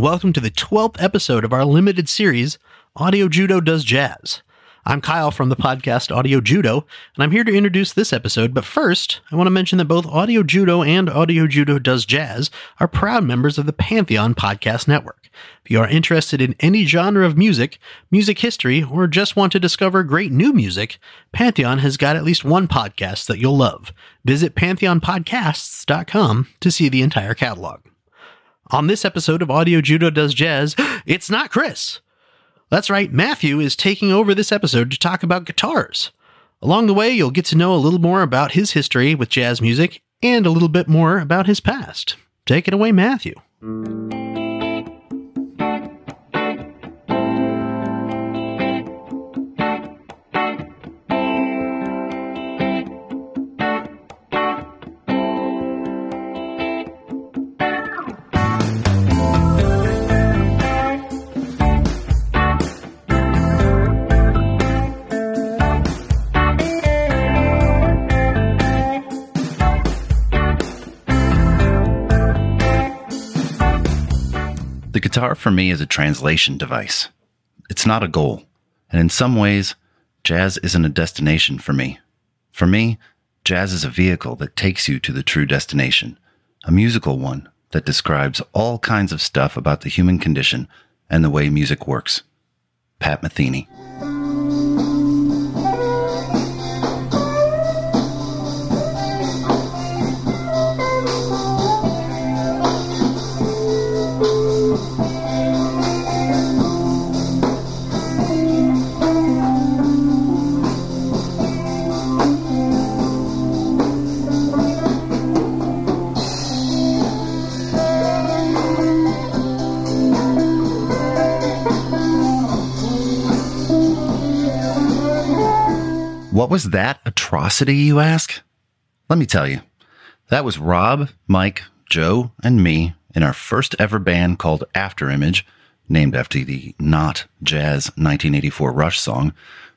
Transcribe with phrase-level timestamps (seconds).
[0.00, 2.58] and welcome to the 12th episode of our limited series,
[2.96, 4.40] Audio Judo Does Jazz.
[4.86, 8.54] I'm Kyle from the podcast Audio Judo, and I'm here to introduce this episode.
[8.54, 12.50] But first, I want to mention that both Audio Judo and Audio Judo Does Jazz
[12.78, 15.28] are proud members of the Pantheon Podcast Network.
[15.62, 17.78] If you are interested in any genre of music,
[18.10, 20.98] music history, or just want to discover great new music,
[21.30, 23.92] Pantheon has got at least one podcast that you'll love.
[24.24, 27.80] Visit pantheonpodcasts.com to see the entire catalog.
[28.70, 32.00] On this episode of Audio Judo Does Jazz, it's not Chris.
[32.68, 36.12] That's right, Matthew is taking over this episode to talk about guitars.
[36.62, 39.60] Along the way, you'll get to know a little more about his history with jazz
[39.60, 42.16] music and a little bit more about his past.
[42.46, 43.34] Take it away, Matthew.
[75.10, 77.08] Guitar for me is a translation device.
[77.68, 78.44] It's not a goal.
[78.92, 79.74] And in some ways,
[80.22, 81.98] jazz isn't a destination for me.
[82.52, 82.96] For me,
[83.44, 86.16] jazz is a vehicle that takes you to the true destination,
[86.62, 90.68] a musical one that describes all kinds of stuff about the human condition
[91.08, 92.22] and the way music works.
[93.00, 93.66] Pat Metheny.
[126.50, 128.42] Was that atrocity, you ask?
[129.08, 129.60] Let me tell you.
[130.30, 135.44] That was Rob, Mike, Joe, and me in our first ever band called Afterimage,
[135.88, 139.32] named after the not jazz 1984 Rush song,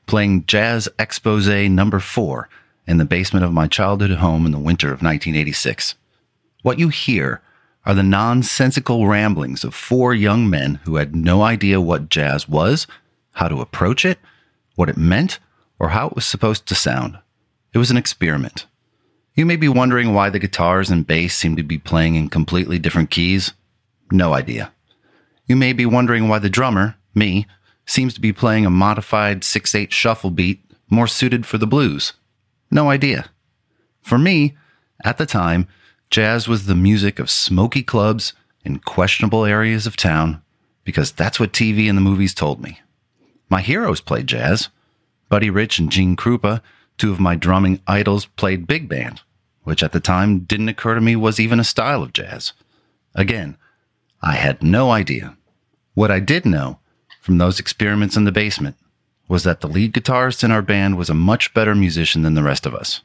[0.06, 2.48] playing Jazz Expose number four
[2.88, 5.94] in the basement of my childhood home in the winter of 1986.
[6.62, 7.40] What you hear
[7.86, 12.88] are the nonsensical ramblings of four young men who had no idea what jazz was,
[13.34, 14.18] how to approach it,
[14.74, 15.38] what it meant,
[15.78, 17.18] or how it was supposed to sound.
[17.72, 18.66] It was an experiment.
[19.34, 22.78] You may be wondering why the guitars and bass seem to be playing in completely
[22.78, 23.52] different keys.
[24.10, 24.72] No idea.
[25.46, 27.46] You may be wondering why the drummer, me,
[27.86, 32.12] seems to be playing a modified 6 8 shuffle beat more suited for the blues.
[32.70, 33.30] No idea.
[34.02, 34.56] For me,
[35.04, 35.66] at the time,
[36.10, 38.32] jazz was the music of smoky clubs
[38.64, 40.42] in questionable areas of town
[40.84, 42.80] because that's what TV and the movies told me.
[43.48, 44.68] My heroes played jazz.
[45.28, 46.60] Buddy Rich and Gene Krupa,
[46.98, 49.22] two of my drumming idols, played big band,
[49.62, 52.52] which at the time didn't occur to me was even a style of jazz.
[53.14, 53.56] Again,
[54.22, 55.36] I had no idea.
[55.94, 56.78] What I did know
[57.20, 58.76] from those experiments in the basement
[59.28, 62.42] was that the lead guitarist in our band was a much better musician than the
[62.42, 63.00] rest of us.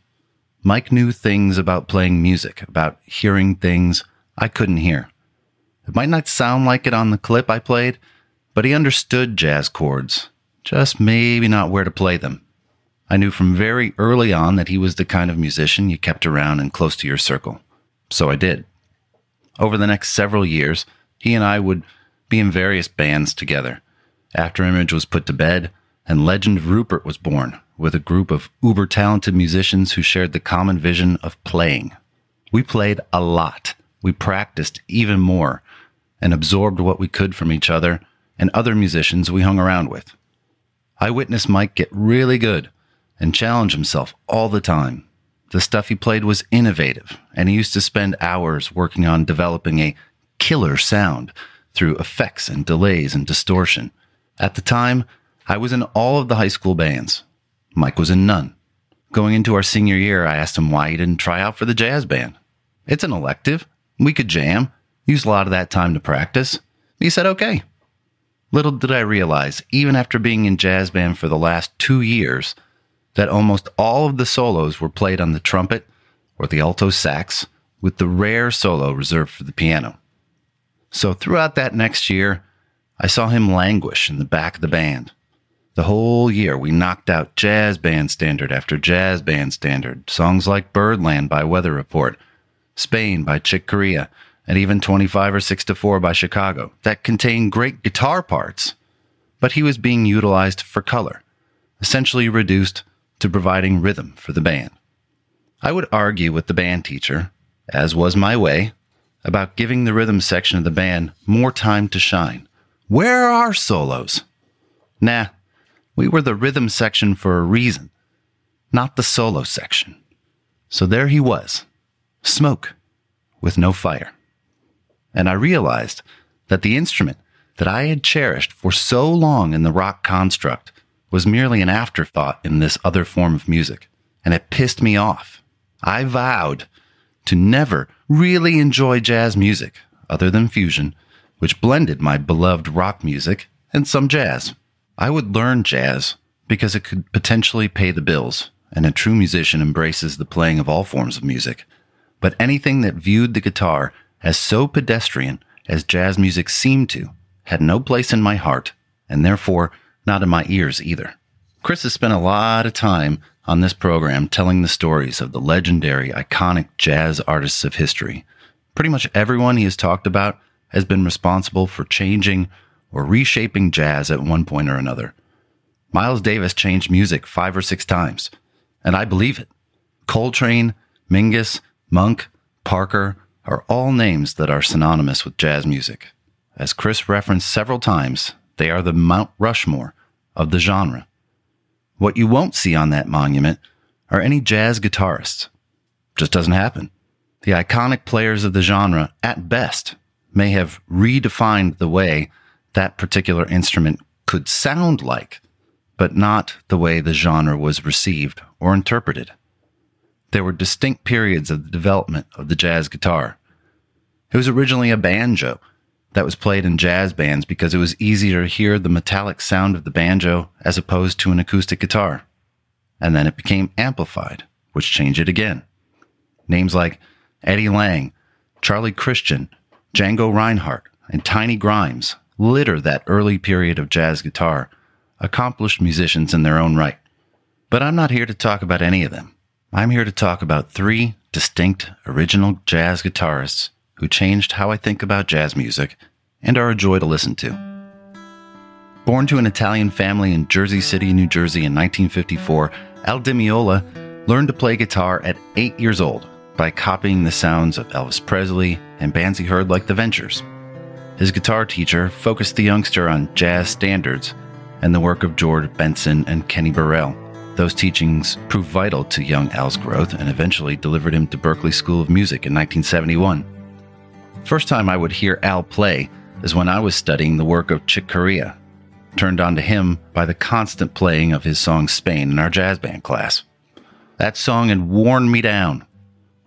[0.62, 4.04] Mike knew things about playing music, about hearing things
[4.38, 5.10] I couldn't hear.
[5.88, 7.98] It might not sound like it on the clip I played,
[8.54, 10.30] but he understood jazz chords
[10.70, 12.46] just maybe not where to play them.
[13.10, 16.28] I knew from very early on that he was the kind of musician you kept
[16.28, 17.60] around and close to your circle.
[18.12, 18.66] So I did.
[19.58, 20.86] Over the next several years,
[21.18, 21.82] he and I would
[22.30, 23.82] be in various bands together.
[24.38, 25.72] Afterimage was put to bed,
[26.06, 30.40] and Legend Rupert was born, with a group of uber talented musicians who shared the
[30.40, 31.98] common vision of playing.
[32.52, 33.74] We played a lot.
[34.04, 35.64] We practiced even more
[36.22, 38.02] and absorbed what we could from each other
[38.38, 40.14] and other musicians we hung around with.
[41.00, 42.70] I witnessed Mike get really good
[43.20, 45.08] and challenge himself all the time.
[45.52, 49.80] The stuff he played was innovative, and he used to spend hours working on developing
[49.80, 49.96] a
[50.38, 51.34] killer sound
[51.74, 53.92] through effects and delays and distortion.
[54.40, 55.06] At the time,
[55.48, 57.24] I was in all of the high school bands.
[57.76, 58.56] Mike was in none.
[59.12, 61.74] Going into our senior year, I asked him why he didn't try out for the
[61.74, 62.36] jazz band.
[62.86, 63.68] It's an elective.
[63.98, 64.72] We could jam,
[65.06, 66.60] use a lot of that time to practice.
[67.00, 67.64] He said, okay.
[68.52, 72.56] Little did I realize, even after being in jazz band for the last two years,
[73.14, 75.88] that almost all of the solos were played on the trumpet
[76.38, 77.46] or the alto sax,
[77.82, 80.00] with the rare solo reserved for the piano.
[80.92, 82.44] So throughout that next year,
[83.00, 85.12] I saw him languish in the back of the band.
[85.76, 90.74] The whole year, we knocked out jazz band standard after jazz band standard, songs like
[90.74, 92.18] Birdland by Weather Report,
[92.76, 94.10] Spain by Chick Corea,
[94.50, 98.74] and even 25 or 6 to 4 by Chicago that contained great guitar parts,
[99.40, 101.22] but he was being utilized for color,
[101.80, 102.82] essentially reduced
[103.20, 104.72] to providing rhythm for the band.
[105.62, 107.32] I would argue with the band teacher,
[107.72, 108.74] as was my way,
[109.24, 112.50] about giving the rhythm section of the band more time to shine.
[112.88, 114.24] Where are solos?
[115.00, 115.28] Nah,
[115.96, 117.92] we were the rhythm section for a reason,
[118.74, 120.02] not the solo section.
[120.70, 121.66] So there he was,
[122.24, 122.74] smoke
[123.42, 124.14] with no fire.
[125.14, 126.02] And I realized
[126.48, 127.18] that the instrument
[127.58, 130.72] that I had cherished for so long in the rock construct
[131.12, 133.90] was merely an afterthought in this other form of music,
[134.24, 135.42] and it pissed me off.
[135.84, 136.68] I vowed
[137.26, 139.76] to never really enjoy jazz music
[140.10, 140.96] other than fusion,
[141.40, 144.56] which blended my beloved rock music and some jazz.
[144.98, 146.16] I would learn jazz
[146.48, 150.68] because it could potentially pay the bills, and a true musician embraces the playing of
[150.68, 151.66] all forms of music.
[152.20, 157.10] But anything that viewed the guitar as so pedestrian as jazz music seemed to
[157.44, 158.74] had no place in my heart,
[159.08, 159.72] and therefore
[160.06, 161.16] not in my ears either.
[161.64, 165.42] Chris has spent a lot of time on this program telling the stories of the
[165.42, 168.26] legendary, iconic jazz artists of history.
[168.76, 170.38] Pretty much everyone he has talked about
[170.70, 172.48] has been responsible for changing
[172.92, 175.14] or reshaping jazz at one point or another.
[175.92, 178.30] Miles Davis changed music five or six times,
[178.84, 179.48] and I believe it.
[180.06, 180.76] Coltrane,
[181.10, 182.28] Mingus, Monk,
[182.64, 183.18] Parker
[183.50, 186.10] are all names that are synonymous with jazz music.
[186.56, 189.96] As Chris referenced several times, they are the Mount Rushmore
[190.36, 191.08] of the genre.
[191.98, 193.58] What you won't see on that monument
[194.12, 195.50] are any jazz guitarists.
[196.16, 196.92] Just doesn't happen.
[197.42, 199.96] The iconic players of the genre, at best,
[200.32, 202.30] may have redefined the way
[202.74, 205.42] that particular instrument could sound like,
[205.98, 209.32] but not the way the genre was received or interpreted.
[210.32, 213.39] There were distinct periods of the development of the jazz guitar.
[214.32, 215.60] It was originally a banjo
[216.14, 219.76] that was played in jazz bands because it was easier to hear the metallic sound
[219.76, 222.26] of the banjo as opposed to an acoustic guitar.
[223.02, 224.44] And then it became amplified,
[224.74, 225.64] which changed it again.
[226.48, 227.00] Names like
[227.44, 228.14] Eddie Lang,
[228.62, 229.50] Charlie Christian,
[229.96, 234.70] Django Reinhardt, and Tiny Grimes litter that early period of jazz guitar,
[235.20, 236.98] accomplished musicians in their own right.
[237.70, 239.36] But I'm not here to talk about any of them.
[239.72, 245.04] I'm here to talk about three distinct original jazz guitarists who changed how I think
[245.04, 245.98] about jazz music
[246.42, 247.70] and are a joy to listen to.
[249.06, 252.72] Born to an Italian family in Jersey City, New Jersey in 1954,
[253.06, 257.78] Al Di Meola learned to play guitar at eight years old by copying the sounds
[257.78, 260.44] of Elvis Presley and bands he heard like The Ventures.
[261.18, 264.34] His guitar teacher focused the youngster on jazz standards
[264.82, 267.16] and the work of George Benson and Kenny Burrell.
[267.56, 272.02] Those teachings proved vital to young Al's growth and eventually delivered him to Berklee School
[272.02, 273.59] of Music in 1971.
[274.46, 276.10] First time I would hear Al play
[276.44, 278.58] is when I was studying the work of Chick Corea,
[279.16, 282.80] turned on to him by the constant playing of his song Spain in our jazz
[282.80, 283.44] band class.
[284.18, 285.86] That song had worn me down.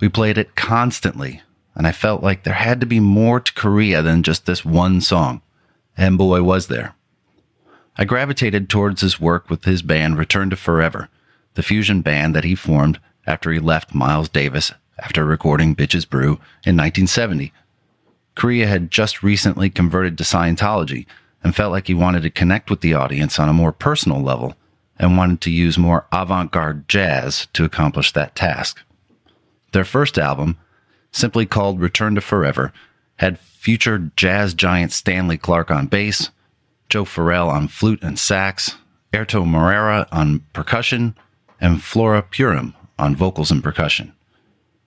[0.00, 1.42] We played it constantly,
[1.74, 5.00] and I felt like there had to be more to Corea than just this one
[5.00, 5.40] song.
[5.96, 6.94] And boy, was there.
[7.96, 11.08] I gravitated towards his work with his band Return to Forever,
[11.54, 16.40] the fusion band that he formed after he left Miles Davis after recording Bitches Brew
[16.64, 17.52] in 1970
[18.34, 21.06] Corea had just recently converted to Scientology
[21.44, 24.54] and felt like he wanted to connect with the audience on a more personal level
[24.98, 28.80] and wanted to use more avant garde jazz to accomplish that task.
[29.72, 30.58] Their first album,
[31.10, 32.72] simply called Return to Forever,
[33.16, 36.30] had future jazz giant Stanley Clarke on bass,
[36.88, 38.76] Joe Farrell on flute and sax,
[39.12, 41.16] Airto Moreira on percussion,
[41.60, 44.12] and Flora Purim on vocals and percussion.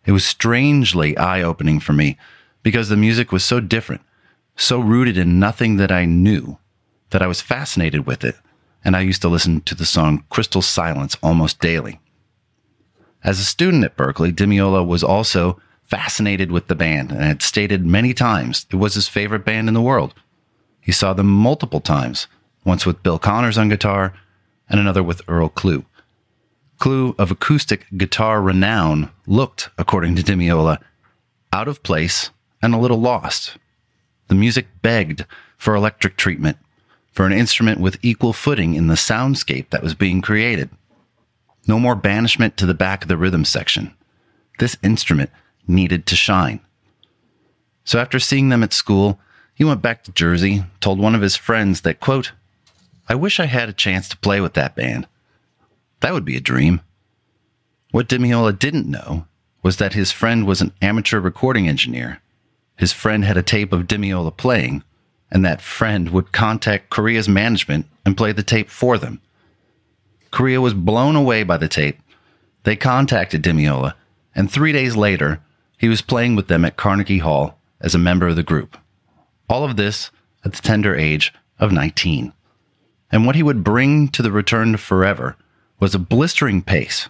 [0.05, 2.17] It was strangely eye opening for me
[2.65, 4.01] because the music was so different,
[4.55, 6.57] so rooted in nothing that I knew,
[7.11, 8.33] that I was fascinated with it,
[8.83, 11.99] and I used to listen to the song Crystal Silence almost daily.
[13.23, 17.43] As a student at Berklee, Di Meola was also fascinated with the band and had
[17.43, 20.15] stated many times it was his favorite band in the world.
[20.81, 22.25] He saw them multiple times,
[22.63, 24.11] once with Bill Connors on guitar
[24.67, 25.85] and another with Earl Klugh.
[26.79, 30.79] Klugh, of acoustic guitar renown, looked, according to Di Meola,
[31.53, 32.31] out of place
[32.65, 33.57] and a little lost.
[34.27, 35.25] The music begged
[35.57, 36.57] for electric treatment,
[37.11, 40.69] for an instrument with equal footing in the soundscape that was being created.
[41.67, 43.93] No more banishment to the back of the rhythm section.
[44.59, 45.29] This instrument
[45.67, 46.59] needed to shine.
[47.83, 49.19] So after seeing them at school,
[49.53, 52.33] he went back to Jersey, told one of his friends that, quote,
[53.07, 55.07] I wish I had a chance to play with that band.
[56.01, 56.81] That would be a dream.
[57.91, 59.27] What Di Meola didn't know
[59.61, 62.21] was that his friend was an amateur recording engineer
[62.75, 64.83] his friend had a tape of Di Meola playing,
[65.31, 69.21] and that friend would contact Corea's management and play the tape for them.
[70.31, 71.99] Corea was blown away by the tape.
[72.63, 73.93] They contacted Di Meola,
[74.35, 75.39] and three days later,
[75.77, 78.77] he was playing with them at Carnegie Hall as a member of the group.
[79.49, 80.11] All of this
[80.43, 82.33] at the tender age of 19.
[83.11, 85.35] And what he would bring to the return to forever
[85.79, 87.09] was a blistering pace,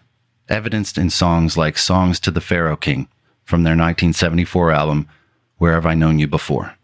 [0.49, 3.07] evidenced in songs like Songs to the Pharaoh King
[3.43, 5.07] from their 1974 album,
[5.57, 6.75] Where Have I Known You Before?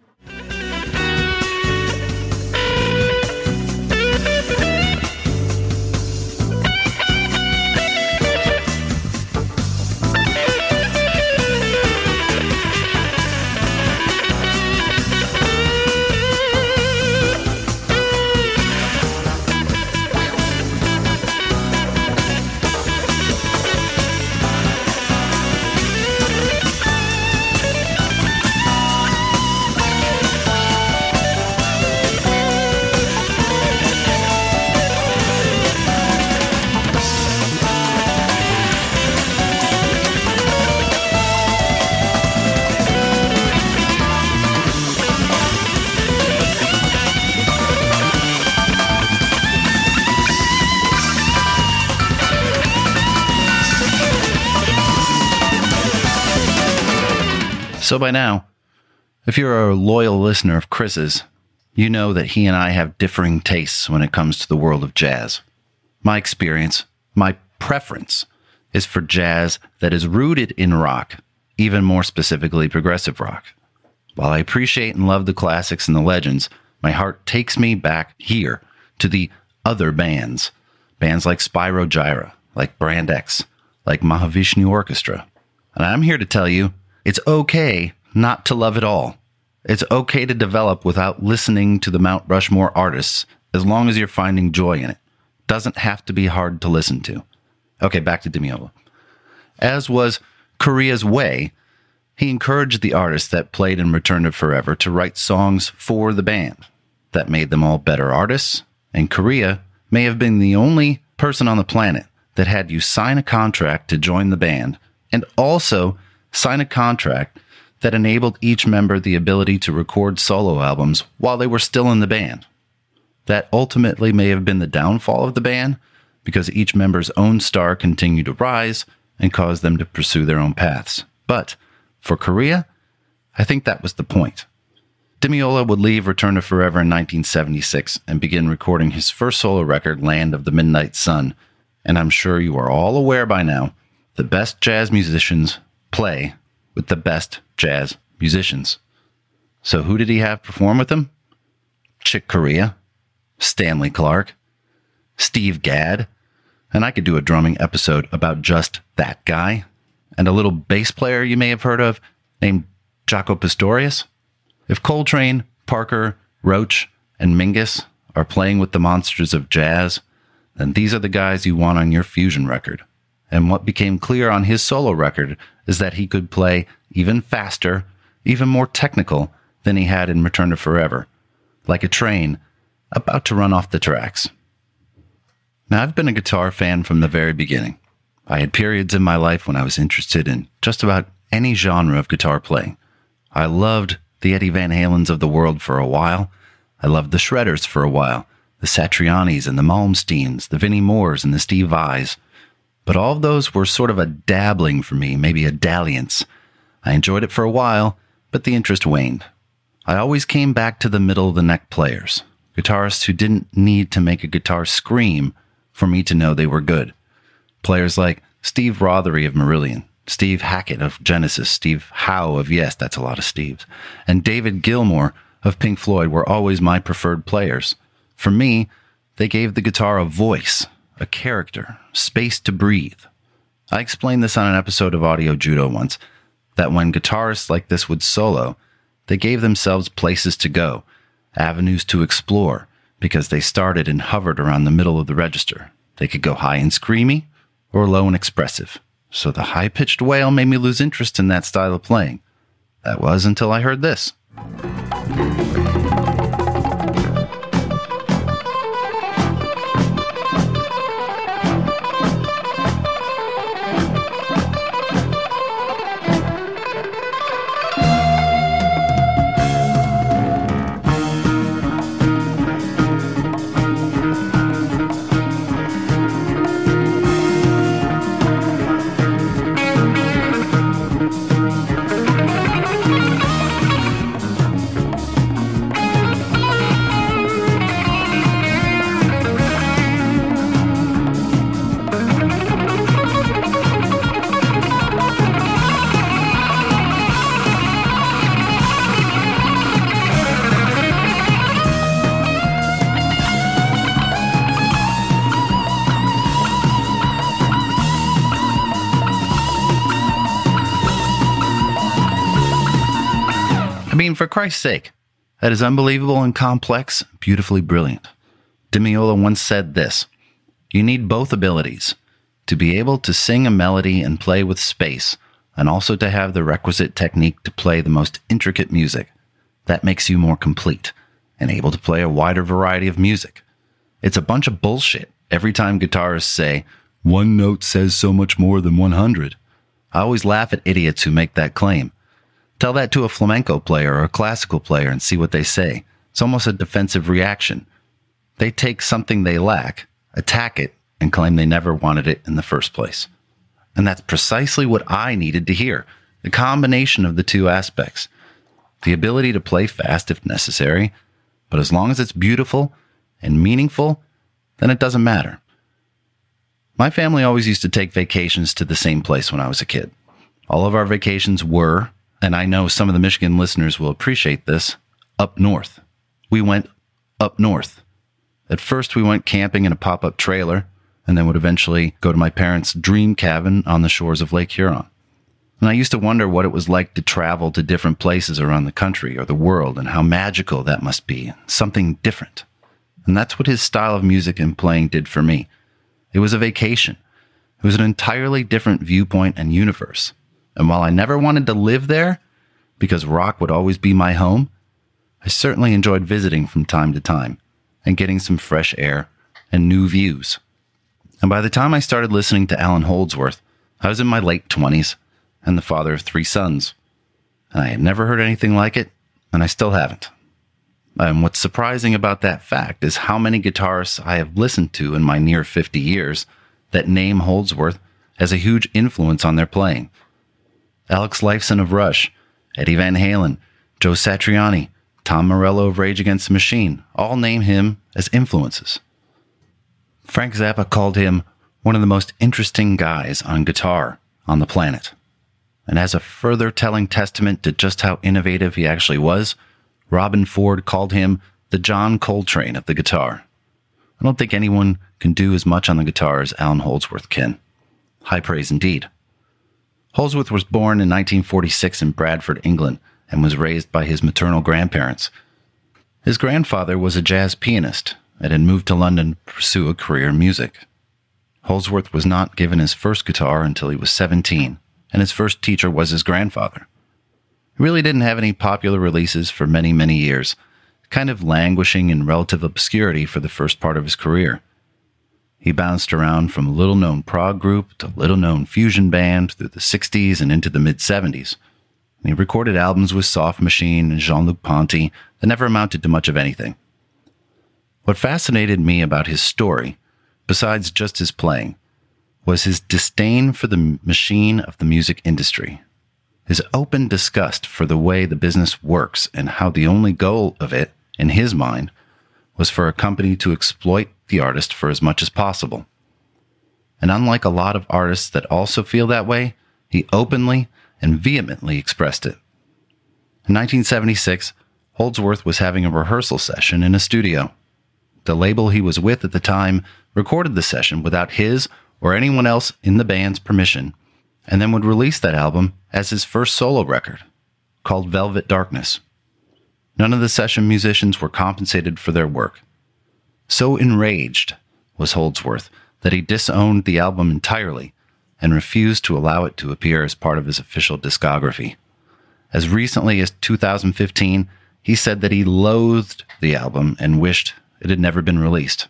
[57.92, 58.46] So by now,
[59.28, 61.24] if you're a loyal listener of Chris's,
[61.76, 64.86] you know that he and I have differing tastes when it comes to the world
[64.86, 65.42] of jazz.
[66.02, 68.28] My experience, my preference,
[68.72, 71.18] is for jazz that is rooted in rock,
[71.58, 73.44] even more specifically progressive rock.
[74.16, 76.50] While I appreciate and love the classics and the legends,
[76.82, 78.62] my heart takes me back here
[79.00, 79.30] to the
[79.66, 80.54] other bands.
[81.00, 83.44] Bands like Spyro Gyra, like Brand X,
[83.86, 85.28] like Mahavishnu Orchestra.
[85.76, 86.74] And I'm here to tell you
[87.06, 89.18] it's okay not to love it all.
[89.64, 94.08] It's okay to develop without listening to the Mount Rushmore artists as long as you're
[94.08, 94.98] finding joy in it.
[95.48, 97.24] Doesn't have to be hard to listen to.
[97.82, 98.72] Okay, back to Di Meola.
[99.60, 100.20] As was
[100.60, 101.52] Corea's way,
[102.16, 106.24] he encouraged the artists that played in Return to Forever to write songs for the
[106.24, 106.58] band.
[107.14, 111.58] That made them all better artists, and Corea may have been the only person on
[111.58, 112.06] the planet
[112.36, 114.80] that had you sign a contract to join the band
[115.12, 115.98] and also
[116.32, 117.40] sign a contract
[117.82, 122.00] that enabled each member the ability to record solo albums while they were still in
[122.00, 122.46] the band.
[123.26, 125.78] That ultimately may have been the downfall of the band
[126.24, 128.86] because each member's own star continued to rise
[129.20, 131.06] and caused them to pursue their own paths.
[131.28, 131.56] But
[132.00, 132.66] for Corea,
[133.38, 134.46] I think that was the point.
[135.20, 139.62] Di Meola would leave Return to Forever in 1976 and begin recording his first solo
[139.62, 141.36] record, Land of the Midnight Sun.
[141.86, 143.76] And I'm sure you are all aware by now
[144.16, 145.60] the best jazz musicians
[145.92, 146.36] play
[146.76, 148.80] with the best jazz musicians.
[149.62, 151.12] So who did he have perform with him?
[152.04, 152.76] Chick Corea,
[153.38, 154.34] Stanley Clarke,
[155.18, 156.08] Steve Gadd,
[156.74, 159.66] and I could do a drumming episode about just that guy,
[160.18, 162.00] and a little bass player you may have heard of
[162.42, 162.64] named
[163.08, 164.06] Jaco Pastorius.
[164.68, 170.00] If Coltrane, Parker, Roach, and Mingus are playing with the monsters of jazz,
[170.56, 172.84] then these are the guys you want on your fusion record.
[173.32, 177.86] And what became clear on his solo record is that he could play even faster,
[178.26, 179.32] even more technical
[179.64, 181.08] than he had in Return to Forever,
[181.66, 182.40] like a train
[182.92, 184.30] about to run off the tracks.
[185.70, 187.80] Now, I've been a guitar fan from the very beginning.
[188.28, 191.98] I had periods in my life when I was interested in just about any genre
[191.98, 192.78] of guitar playing.
[193.32, 196.30] I loved the Eddie Van Halens of the world for a while.
[196.82, 198.28] I loved the Shredders for a while,
[198.60, 202.18] the Satrianis and the Malmsteens, the Vinnie Moores and the Steve Vais.
[202.86, 206.26] But all those were sort of a dabbling for me, maybe a dalliance.
[206.84, 207.98] I enjoyed it for a while,
[208.32, 209.24] but the interest waned.
[209.86, 212.24] I always came back to the middle of the neck players,
[212.58, 215.34] guitarists who didn't need to make a guitar scream
[215.72, 216.94] for me to know they were good.
[217.64, 222.98] Players like Steve Rothery of Marillion, Steve Hackett of Genesis, Steve Howe of Yes, that's
[222.98, 223.66] a lot of Steves,
[224.08, 227.76] and David Gilmour of Pink Floyd were always my preferred players.
[228.16, 228.70] For me,
[229.18, 230.66] they gave the guitar a voice
[231.02, 233.00] a character, space to breathe.
[233.72, 235.98] I explained this on an episode of Audio Judo once
[236.58, 238.56] that when guitarists like this would solo,
[239.08, 240.84] they gave themselves places to go,
[241.36, 242.68] avenues to explore,
[243.00, 245.72] because they started and hovered around the middle of the register.
[245.98, 247.26] They could go high and screamy
[247.74, 248.78] or low and expressive.
[249.10, 252.22] So the high pitched wail made me lose interest in that style of playing.
[252.84, 254.14] That was until I heard this.
[314.16, 314.92] For Christ's sake,
[315.42, 318.08] that is unbelievable and complex, beautifully brilliant.
[318.72, 320.06] Di Meola once said this
[320.72, 321.94] You need both abilities
[322.48, 325.18] to be able to sing a melody and play with space,
[325.58, 329.12] and also to have the requisite technique to play the most intricate music.
[329.66, 330.94] That makes you more complete
[331.38, 333.44] and able to play a wider variety of music.
[334.02, 336.64] It's a bunch of bullshit every time guitarists say,
[337.04, 339.36] one note says so much more than 100.
[339.92, 341.92] I always laugh at idiots who make that claim.
[342.62, 345.84] Tell that to a flamenco player or a classical player and see what they say.
[346.12, 347.66] It's almost a defensive reaction.
[348.38, 352.44] They take something they lack, attack it, and claim they never wanted it in the
[352.44, 353.08] first place.
[353.76, 355.88] And that's precisely what I needed to hear
[356.22, 358.08] the combination of the two aspects
[358.84, 360.94] the ability to play fast if necessary,
[361.50, 362.74] but as long as it's beautiful
[363.24, 364.04] and meaningful,
[364.58, 365.40] then it doesn't matter.
[366.78, 369.66] My family always used to take vacations to the same place when I was a
[369.66, 369.90] kid.
[370.48, 371.90] All of our vacations were,
[372.22, 374.78] and I know some of the Michigan listeners will appreciate this,
[375.18, 375.80] up north.
[376.30, 376.70] We went
[377.20, 377.82] up north.
[378.50, 380.68] At first, we went camping in a pop up trailer
[381.08, 384.52] and then would eventually go to my parents' dream cabin on the shores of Lake
[384.52, 384.86] Huron.
[385.60, 388.66] And I used to wonder what it was like to travel to different places around
[388.66, 392.46] the country or the world and how magical that must be, something different.
[393.06, 395.48] And that's what his style of music and playing did for me.
[396.14, 396.98] It was a vacation.
[397.60, 400.14] It was an entirely different viewpoint and universe.
[400.56, 402.20] And while I never wanted to live there,
[402.78, 404.50] because rock would always be my home,
[405.24, 407.38] I certainly enjoyed visiting from time to time
[407.86, 409.10] and getting some fresh air
[409.52, 410.40] and new views.
[411.22, 413.42] And by the time I started listening to Allan Holdsworth,
[413.80, 414.96] I was in my late 20s
[415.44, 416.74] and the father of three sons.
[417.52, 418.90] And I had never heard anything like it,
[419.32, 420.10] and I still haven't.
[421.00, 425.04] And what's surprising about that fact is how many guitarists I have listened to in
[425.04, 426.26] my near 50 years
[426.72, 427.80] that name Holdsworth
[428.20, 429.90] as a huge influence on their playing.
[430.92, 432.12] Alex Lifeson of Rush,
[432.58, 433.38] Eddie Van Halen,
[433.80, 434.68] Joe Satriani,
[435.06, 438.80] Tom Morello of Rage Against the Machine all name him as influences.
[440.04, 441.24] Frank Zappa called him
[441.64, 444.94] one of the most interesting guys on guitar on the planet.
[445.66, 449.36] And as a further telling testament to just how innovative he actually was,
[449.92, 453.26] Robben Ford called him the John Coltrane of the guitar.
[454.00, 457.40] I don't think anyone can do as much on the guitar as Allan Holdsworth can.
[458.04, 458.90] High praise indeed.
[459.94, 465.12] Holdsworth was born in 1946 in Bradford, England, and was raised by his maternal grandparents.
[466.04, 470.10] His grandfather was a jazz pianist and had moved to London to pursue a career
[470.10, 470.60] in music.
[471.44, 474.60] Holdsworth was not given his first guitar until he was 17,
[474.94, 476.68] and his first teacher was his grandfather.
[477.58, 480.36] He really didn't have any popular releases for many, many years,
[480.90, 484.42] kind of languishing in relative obscurity for the first part of his career.
[485.42, 489.60] He bounced around from little known prog group to little known fusion band through the
[489.60, 491.36] 60s and into the mid 70s.
[492.06, 496.08] He recorded albums with Soft Machine and Jean Luc Ponty that never amounted to much
[496.08, 496.56] of anything.
[497.84, 499.78] What fascinated me about his story,
[500.28, 501.58] besides just his playing,
[502.26, 505.62] was his disdain for the machine of the music industry
[506.32, 510.54] his open disgust for the way the business works and how the only goal of
[510.54, 511.70] it, in his mind,
[512.38, 515.66] was for a company to exploit the artist for as much as possible.
[516.80, 519.36] And unlike a lot of artists that also feel that way,
[519.68, 520.48] he openly
[520.82, 522.16] and vehemently expressed it.
[523.28, 524.34] In 1976,
[524.74, 527.32] Holdsworth was having a rehearsal session in a studio.
[528.06, 531.48] The label he was with at the time recorded the session without his
[531.82, 533.74] or anyone else in the band's permission
[534.28, 537.00] and then would release that album as his first solo record,
[537.64, 538.80] called Velvet Darkness.
[539.78, 542.42] None of the session musicians were compensated for their work.
[543.32, 544.36] So enraged
[544.78, 545.50] was Holdsworth
[545.84, 547.74] that he disowned the album entirely
[548.22, 551.56] and refused to allow it to appear as part of his official discography.
[552.34, 554.28] As recently as 2015,
[554.62, 558.68] he said that he loathed the album and wished it had never been released.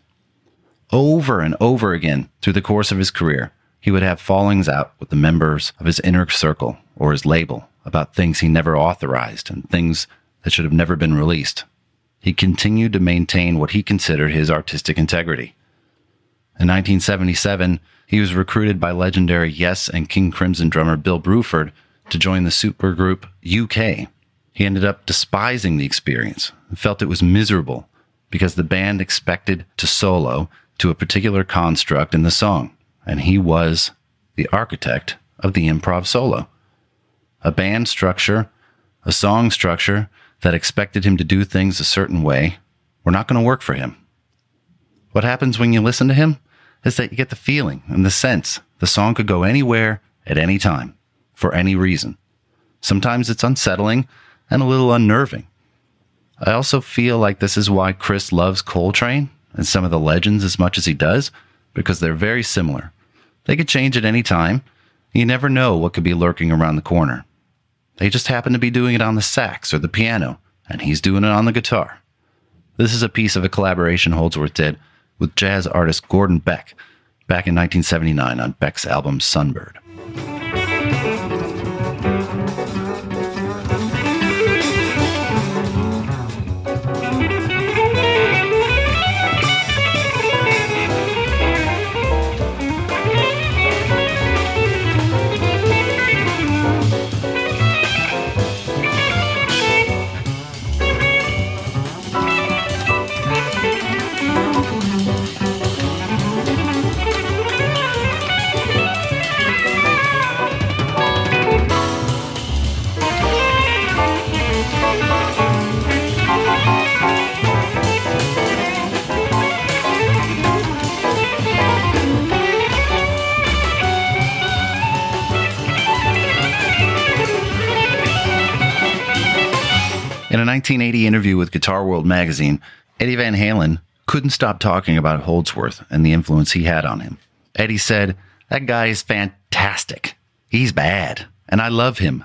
[0.92, 4.94] Over and over again through the course of his career, he would have fallings out
[5.00, 9.50] with the members of his inner circle or his label about things he never authorized
[9.50, 10.06] and things
[10.44, 11.64] that should have never been released.
[12.22, 15.56] He continued to maintain what he considered his artistic integrity.
[16.60, 21.72] In 1977, he was recruited by legendary Yes and King Crimson drummer Bill Bruford
[22.10, 24.08] to join the supergroup UK.
[24.54, 27.90] He ended up despising the experience and felt it was miserable
[28.30, 33.38] because the band expected to solo to a particular construct in the song and he
[33.38, 33.92] was
[34.36, 36.48] the architect of the improv solo.
[37.42, 38.50] A band structure,
[39.04, 40.10] a song structure
[40.42, 42.58] that expected him to do things a certain way
[43.04, 43.98] were not going to work for him.
[45.12, 46.40] What happens when you listen to him
[46.84, 50.38] is that you get the feeling and the sense the song could go anywhere at
[50.38, 50.96] any time
[51.34, 52.18] for any reason.
[52.82, 54.08] Sometimes it's unsettling
[54.50, 55.48] and a little unnerving.
[56.40, 60.44] I also feel like this is why Chris loves Coltrane and some of the legends
[60.44, 61.32] as much as he does,
[61.74, 62.92] because they're very similar.
[63.46, 64.64] They could change at any time.
[65.14, 67.26] You never know what could be lurking around the corner.
[67.98, 71.02] They just happen to be doing it on the sax or the piano, and he's
[71.02, 72.02] doing it on the guitar.
[72.78, 74.80] This is a piece of a collaboration Holdsworth did
[75.20, 76.74] with jazz artist Gordon Beck
[77.28, 79.76] back in 1979 on Beck's album Sunbird.
[131.12, 132.62] Interview with Guitar World magazine,
[132.98, 137.18] Eddie Van Halen couldn't stop talking about Holdsworth and the influence he had on him.
[137.56, 138.16] Eddie said,
[138.50, 140.16] That guy is fantastic.
[140.48, 142.24] He's bad, and I love him.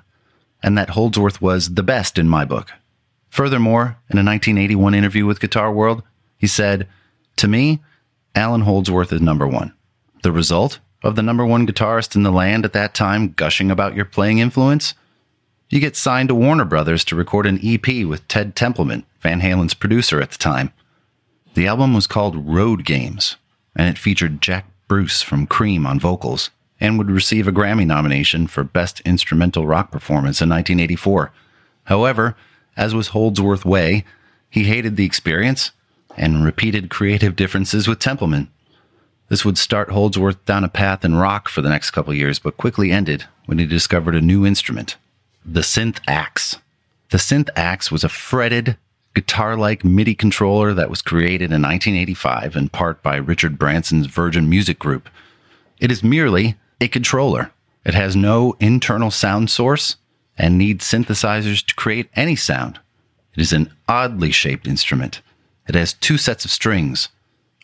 [0.62, 2.70] And that Holdsworth was the best in my book.
[3.28, 6.04] Furthermore, in a 1981 interview with Guitar World,
[6.38, 6.86] he said,
[7.38, 7.82] To me,
[8.36, 9.74] Allan Holdsworth is number one.
[10.22, 13.96] The result of the number one guitarist in the land at that time gushing about
[13.96, 14.94] your playing influence?
[15.68, 19.74] You get signed to Warner Brothers to record an EP with Ted Templeman, Van Halen's
[19.74, 20.72] producer at the time.
[21.54, 23.36] The album was called Road Games,
[23.74, 26.50] and it featured Jack Bruce from Cream on vocals,
[26.80, 31.32] and would receive a Grammy nomination for Best Instrumental Rock Performance in 1984.
[31.84, 32.36] However,
[32.76, 34.04] as was Holdsworth Way,
[34.48, 35.72] he hated the experience
[36.16, 38.48] and repeated creative differences with Templeman.
[39.28, 42.56] This would start Holdsworth down a path in rock for the next couple years, but
[42.56, 44.96] quickly ended when he discovered a new instrument
[45.46, 46.58] the SynthAxe.
[47.10, 48.76] The SynthAxe was a fretted,
[49.14, 54.50] guitar like MIDI controller that was created in 1985 in part by Richard Branson's Virgin
[54.50, 55.08] Music Group.
[55.78, 57.52] It is merely a controller.
[57.84, 59.96] It has no internal sound source
[60.36, 62.80] and needs synthesizers to create any sound.
[63.34, 65.22] It is an oddly shaped instrument.
[65.68, 67.08] It has two sets of strings.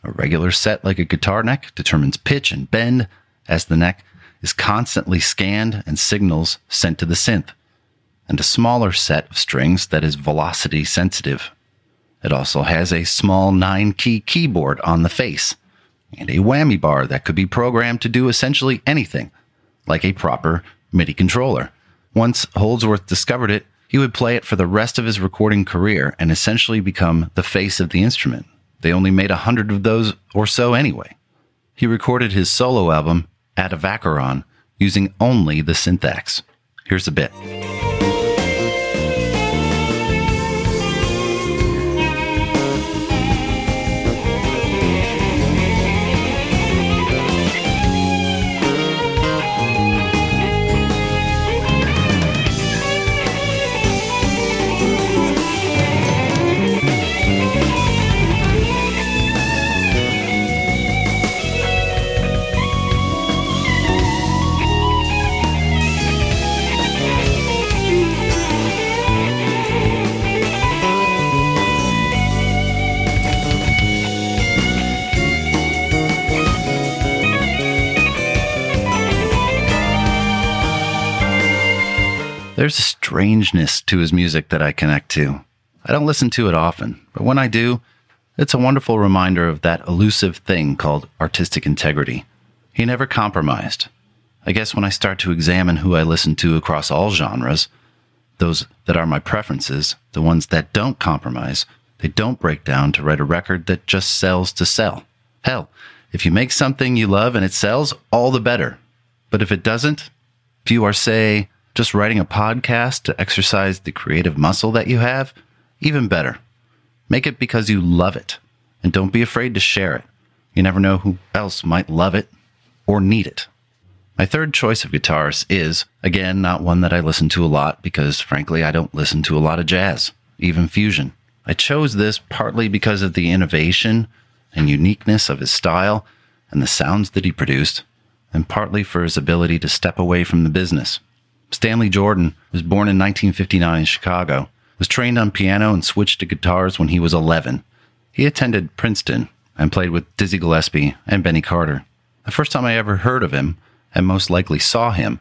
[0.05, 3.09] A regular set, like a guitar neck, determines pitch and bend,
[3.49, 4.05] as the neck
[4.41, 7.51] is constantly scanned and signals sent to the synth
[8.33, 11.51] and a smaller set of strings that is velocity sensitive.
[12.25, 15.55] It also has a small 9 key keyboard on the face
[16.17, 19.31] and a whammy bar that could be programmed to do essentially anything,
[19.87, 21.73] like a proper MIDI controller.
[22.15, 26.17] Once Holdsworth discovered it, he would play it for the rest of his recording career
[26.19, 28.47] and essentially become the face of the instrument.
[28.81, 31.17] They only made a hundred of those or so anyway.
[31.75, 34.45] He recorded his solo album, at Atavachron,
[34.79, 36.41] using only the SynthAxe.
[36.87, 37.31] Here's a bit.
[82.63, 85.41] There's a strangeness to his music that I connect to.
[85.85, 87.81] I don't listen to it often, but when I do,
[88.39, 92.25] it's a wonderful reminder of that elusive thing called artistic integrity.
[92.73, 93.89] He never compromised.
[94.47, 97.67] I guess when I start to examine who I listen to across all genres,
[98.39, 101.67] those that are my preferences, the ones that don't compromise,
[101.99, 105.03] they don't break down to write a record that just sells to sell.
[105.41, 105.69] Hell,
[106.13, 108.79] if you make something you love and it sells, all the better.
[109.31, 110.11] But if it doesn't,
[110.65, 114.99] if you are, say, just writing a podcast to exercise the creative muscle that you
[114.99, 115.33] have,
[115.81, 116.39] even better.
[117.09, 118.39] Make it because you love it
[118.83, 120.05] and don't be afraid to share it.
[120.55, 122.29] You never know who else might love it
[122.87, 123.47] or need it.
[124.19, 127.83] My third choice of guitars is, again, not one that I listen to a lot
[127.83, 131.13] because, frankly, I don't listen to a lot of jazz, even fusion.
[131.47, 134.09] I chose this partly because of the innovation
[134.55, 136.05] and uniqueness of his style
[136.51, 137.83] and the sounds that he produced,
[138.35, 141.01] and partly for his ability to step away from the business
[141.53, 146.27] Stanley Jordan was born in 1959 in Chicago was trained on piano and switched to
[146.27, 147.63] guitars when he was 11.
[148.11, 151.85] He attended Princeton and played with Dizzy Gillespie and Benny Carter.
[152.25, 153.59] The first time I ever heard of him,
[153.95, 155.21] and most likely saw him,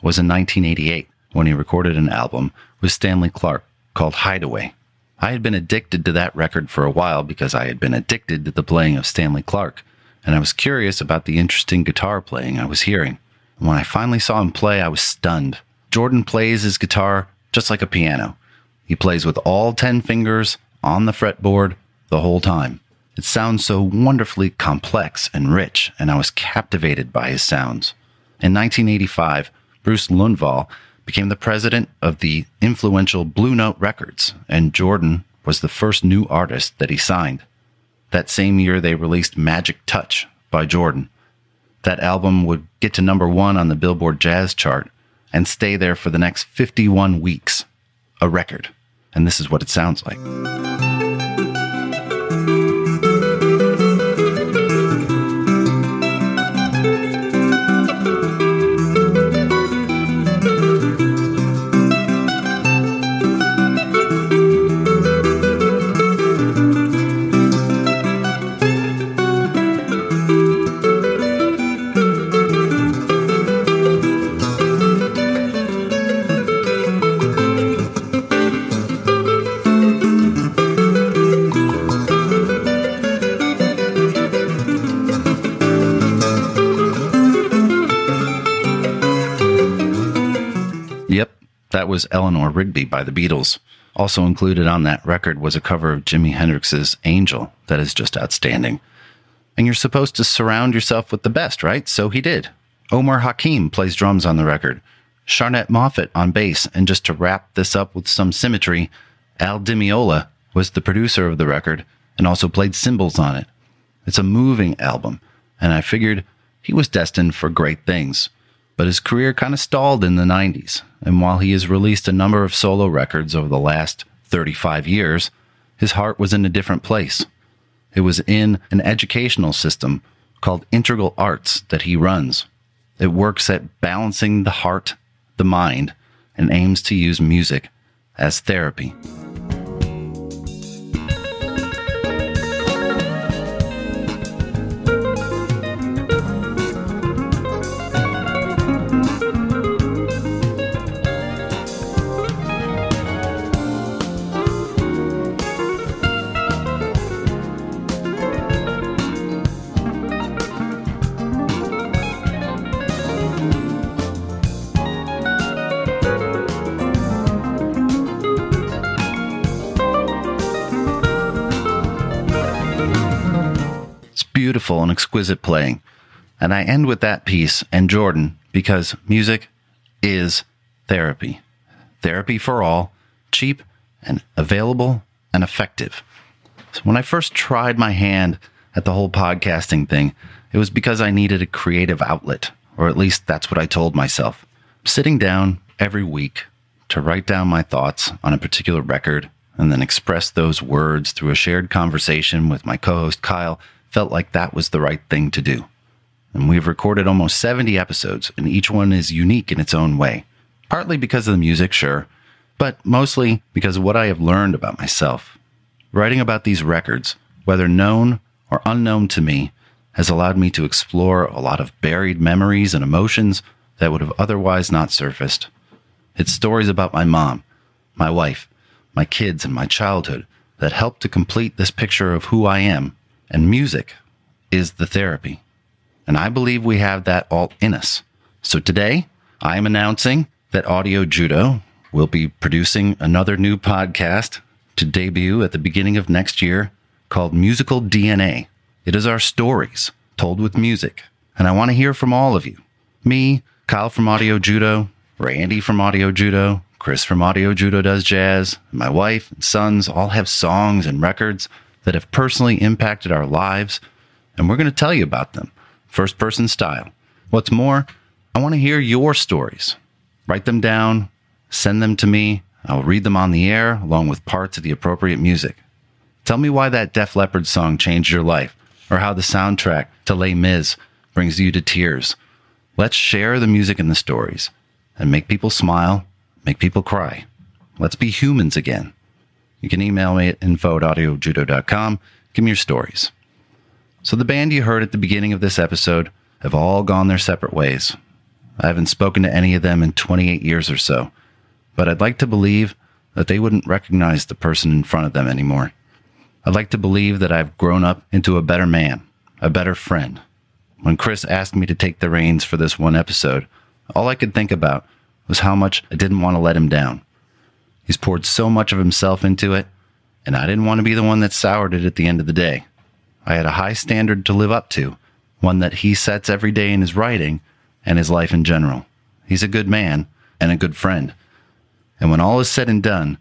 [0.00, 3.64] was in 1988 when he recorded an album with Stanley Clarke
[3.94, 4.74] called Hideaway.
[5.20, 8.44] I had been addicted to that record for a while because I had been addicted
[8.44, 9.84] to the playing of Stanley Clarke,
[10.24, 13.18] and I was curious about the interesting guitar playing I was hearing.
[13.58, 15.58] And when I finally saw him play, I was stunned.
[15.92, 18.38] Jordan plays his guitar just like a piano.
[18.86, 21.76] He plays with all 10 fingers on the fretboard
[22.08, 22.80] the whole time.
[23.18, 27.92] It sounds so wonderfully complex and rich, and I was captivated by his sounds.
[28.40, 29.50] In 1985,
[29.82, 30.66] Bruce Lundvall
[31.04, 36.24] became the president of the influential Blue Note Records, and Jordan was the first new
[36.30, 37.42] artist that he signed.
[38.12, 41.10] That same year, they released Magic Touch by Jordan.
[41.82, 44.90] That album would get to number one on the Billboard Jazz chart
[45.32, 47.64] and stay there for the next 51 weeks.
[48.20, 48.68] A record.
[49.14, 50.91] And this is what it sounds like.
[91.82, 93.58] That was Eleanor Rigby by the Beatles.
[93.96, 98.16] Also included on that record was a cover of Jimi Hendrix's Angel that is just
[98.16, 98.78] outstanding.
[99.56, 101.88] And you're supposed to surround yourself with the best, right?
[101.88, 102.50] So he did.
[102.92, 104.80] Omar Hakim plays drums on the record,
[105.26, 108.88] Charnett Moffett on bass, and just to wrap this up with some symmetry,
[109.40, 111.84] Al Di Meola was the producer of the record
[112.16, 113.48] and also played cymbals on it.
[114.06, 115.20] It's a moving album,
[115.60, 116.22] and I figured
[116.62, 118.28] he was destined for great things.
[118.82, 122.12] But his career kind of stalled in the 90s, and while he has released a
[122.12, 125.30] number of solo records over the last 35 years,
[125.76, 127.24] his heart was in a different place.
[127.94, 130.02] It was in an educational system
[130.40, 132.46] called Integral Arts that he runs.
[132.98, 134.94] It works at balancing the heart,
[135.36, 135.94] the mind,
[136.36, 137.68] and aims to use music
[138.18, 138.96] as therapy.
[174.42, 175.80] Beautiful and exquisite playing.
[176.40, 179.46] And I end with that piece and Jordan because music
[180.02, 180.42] is
[180.88, 181.40] therapy.
[182.02, 182.92] Therapy for all,
[183.30, 183.62] cheap
[184.02, 186.02] and available and effective.
[186.72, 188.40] So when I first tried my hand
[188.74, 190.12] at the whole podcasting thing,
[190.52, 193.94] it was because I needed a creative outlet, or at least that's what I told
[193.94, 194.44] myself.
[194.84, 196.46] Sitting down every week
[196.88, 201.30] to write down my thoughts on a particular record and then express those words through
[201.30, 203.60] a shared conversation with my co host Kyle
[203.92, 205.66] felt like that was the right thing to do.
[206.32, 210.24] And we've recorded almost 70 episodes, and each one is unique in its own way.
[210.70, 212.06] Partly because of the music, sure,
[212.56, 215.36] but mostly because of what I have learned about myself.
[215.92, 219.52] Writing about these records, whether known or unknown to me,
[219.92, 223.42] has allowed me to explore a lot of buried memories and emotions
[223.78, 225.48] that would have otherwise not surfaced.
[226.16, 227.44] It's stories about my mom,
[227.94, 228.48] my wife,
[228.94, 230.26] my kids, and my childhood
[230.60, 232.96] that help to complete this picture of who I am,
[233.32, 233.94] and music
[234.50, 235.40] is the therapy.
[236.06, 238.02] And I believe we have that all in us.
[238.42, 239.08] So today,
[239.40, 244.40] I am announcing that Audio Judo will be producing another new podcast
[244.76, 246.70] to debut at the beginning of next year
[247.08, 248.46] called Musical DNA.
[248.84, 251.02] It is our stories told with music.
[251.38, 252.58] And I want to hear from all of you.
[253.04, 258.58] Me, Kyle from Audio Judo, Randy from Audio Judo, Chris from Audio Judo Does Jazz,
[258.72, 261.48] my wife and sons all have songs and records
[261.84, 263.80] that have personally impacted our lives,
[264.36, 265.50] and we're going to tell you about them,
[265.86, 266.90] first person style.
[267.30, 267.86] What's more,
[268.34, 269.76] I want to hear your stories.
[270.26, 271.08] Write them down,
[271.50, 272.42] send them to me.
[272.64, 275.56] I'll read them on the air along with parts of the appropriate music.
[276.24, 278.56] Tell me why that Def Leppard song changed your life,
[278.90, 280.76] or how the soundtrack to Les Mis
[281.12, 282.16] brings you to tears.
[282.76, 284.50] Let's share the music and the stories
[284.98, 286.04] and make people smile,
[286.46, 287.24] make people cry.
[287.78, 288.92] Let's be humans again.
[289.62, 291.98] You can email me at info at.
[292.34, 293.10] Give me your stories.
[294.02, 297.18] So, the band you heard at the beginning of this episode have all gone their
[297.18, 297.96] separate ways.
[298.58, 301.12] I haven't spoken to any of them in 28 years or so,
[301.76, 302.74] but I'd like to believe
[303.14, 305.72] that they wouldn't recognize the person in front of them anymore.
[306.44, 309.06] I'd like to believe that I've grown up into a better man,
[309.40, 310.20] a better friend.
[310.80, 313.46] When Chris asked me to take the reins for this one episode,
[313.94, 314.84] all I could think about
[315.28, 317.02] was how much I didn't want to let him down.
[317.84, 319.66] He's poured so much of himself into it,
[320.24, 322.26] and I didn't want to be the one that soured it at the end of
[322.26, 322.64] the day.
[323.26, 324.96] I had a high standard to live up to,
[325.40, 327.40] one that he sets every day in his writing
[327.84, 328.86] and his life in general.
[329.26, 330.06] He's a good man
[330.40, 331.14] and a good friend.
[332.00, 333.18] And when all is said and done,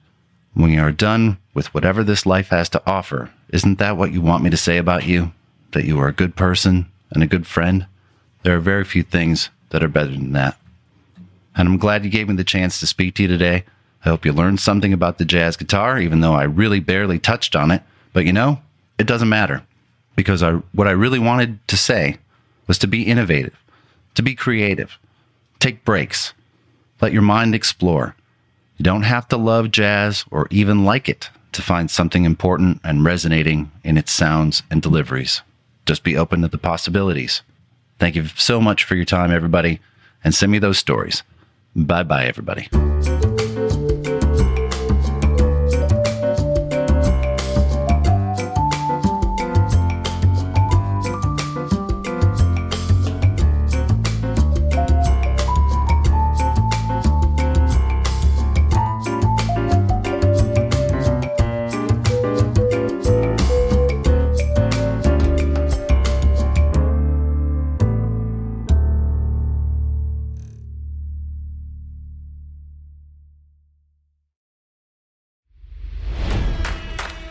[0.53, 4.21] when you are done with whatever this life has to offer, isn't that what you
[4.21, 5.31] want me to say about you?
[5.71, 7.85] That you are a good person and a good friend?
[8.43, 10.57] There are very few things that are better than that.
[11.55, 13.65] And I'm glad you gave me the chance to speak to you today.
[14.03, 17.55] I hope you learned something about the jazz guitar, even though I really barely touched
[17.55, 17.83] on it.
[18.13, 18.59] But you know,
[18.97, 19.63] it doesn't matter
[20.15, 22.17] because I, what I really wanted to say
[22.67, 23.57] was to be innovative,
[24.15, 24.97] to be creative,
[25.59, 26.33] take breaks,
[26.99, 28.15] let your mind explore.
[28.77, 33.03] You don't have to love jazz or even like it to find something important and
[33.03, 35.41] resonating in its sounds and deliveries.
[35.85, 37.41] Just be open to the possibilities.
[37.99, 39.79] Thank you so much for your time, everybody,
[40.23, 41.23] and send me those stories.
[41.75, 42.67] Bye bye, everybody.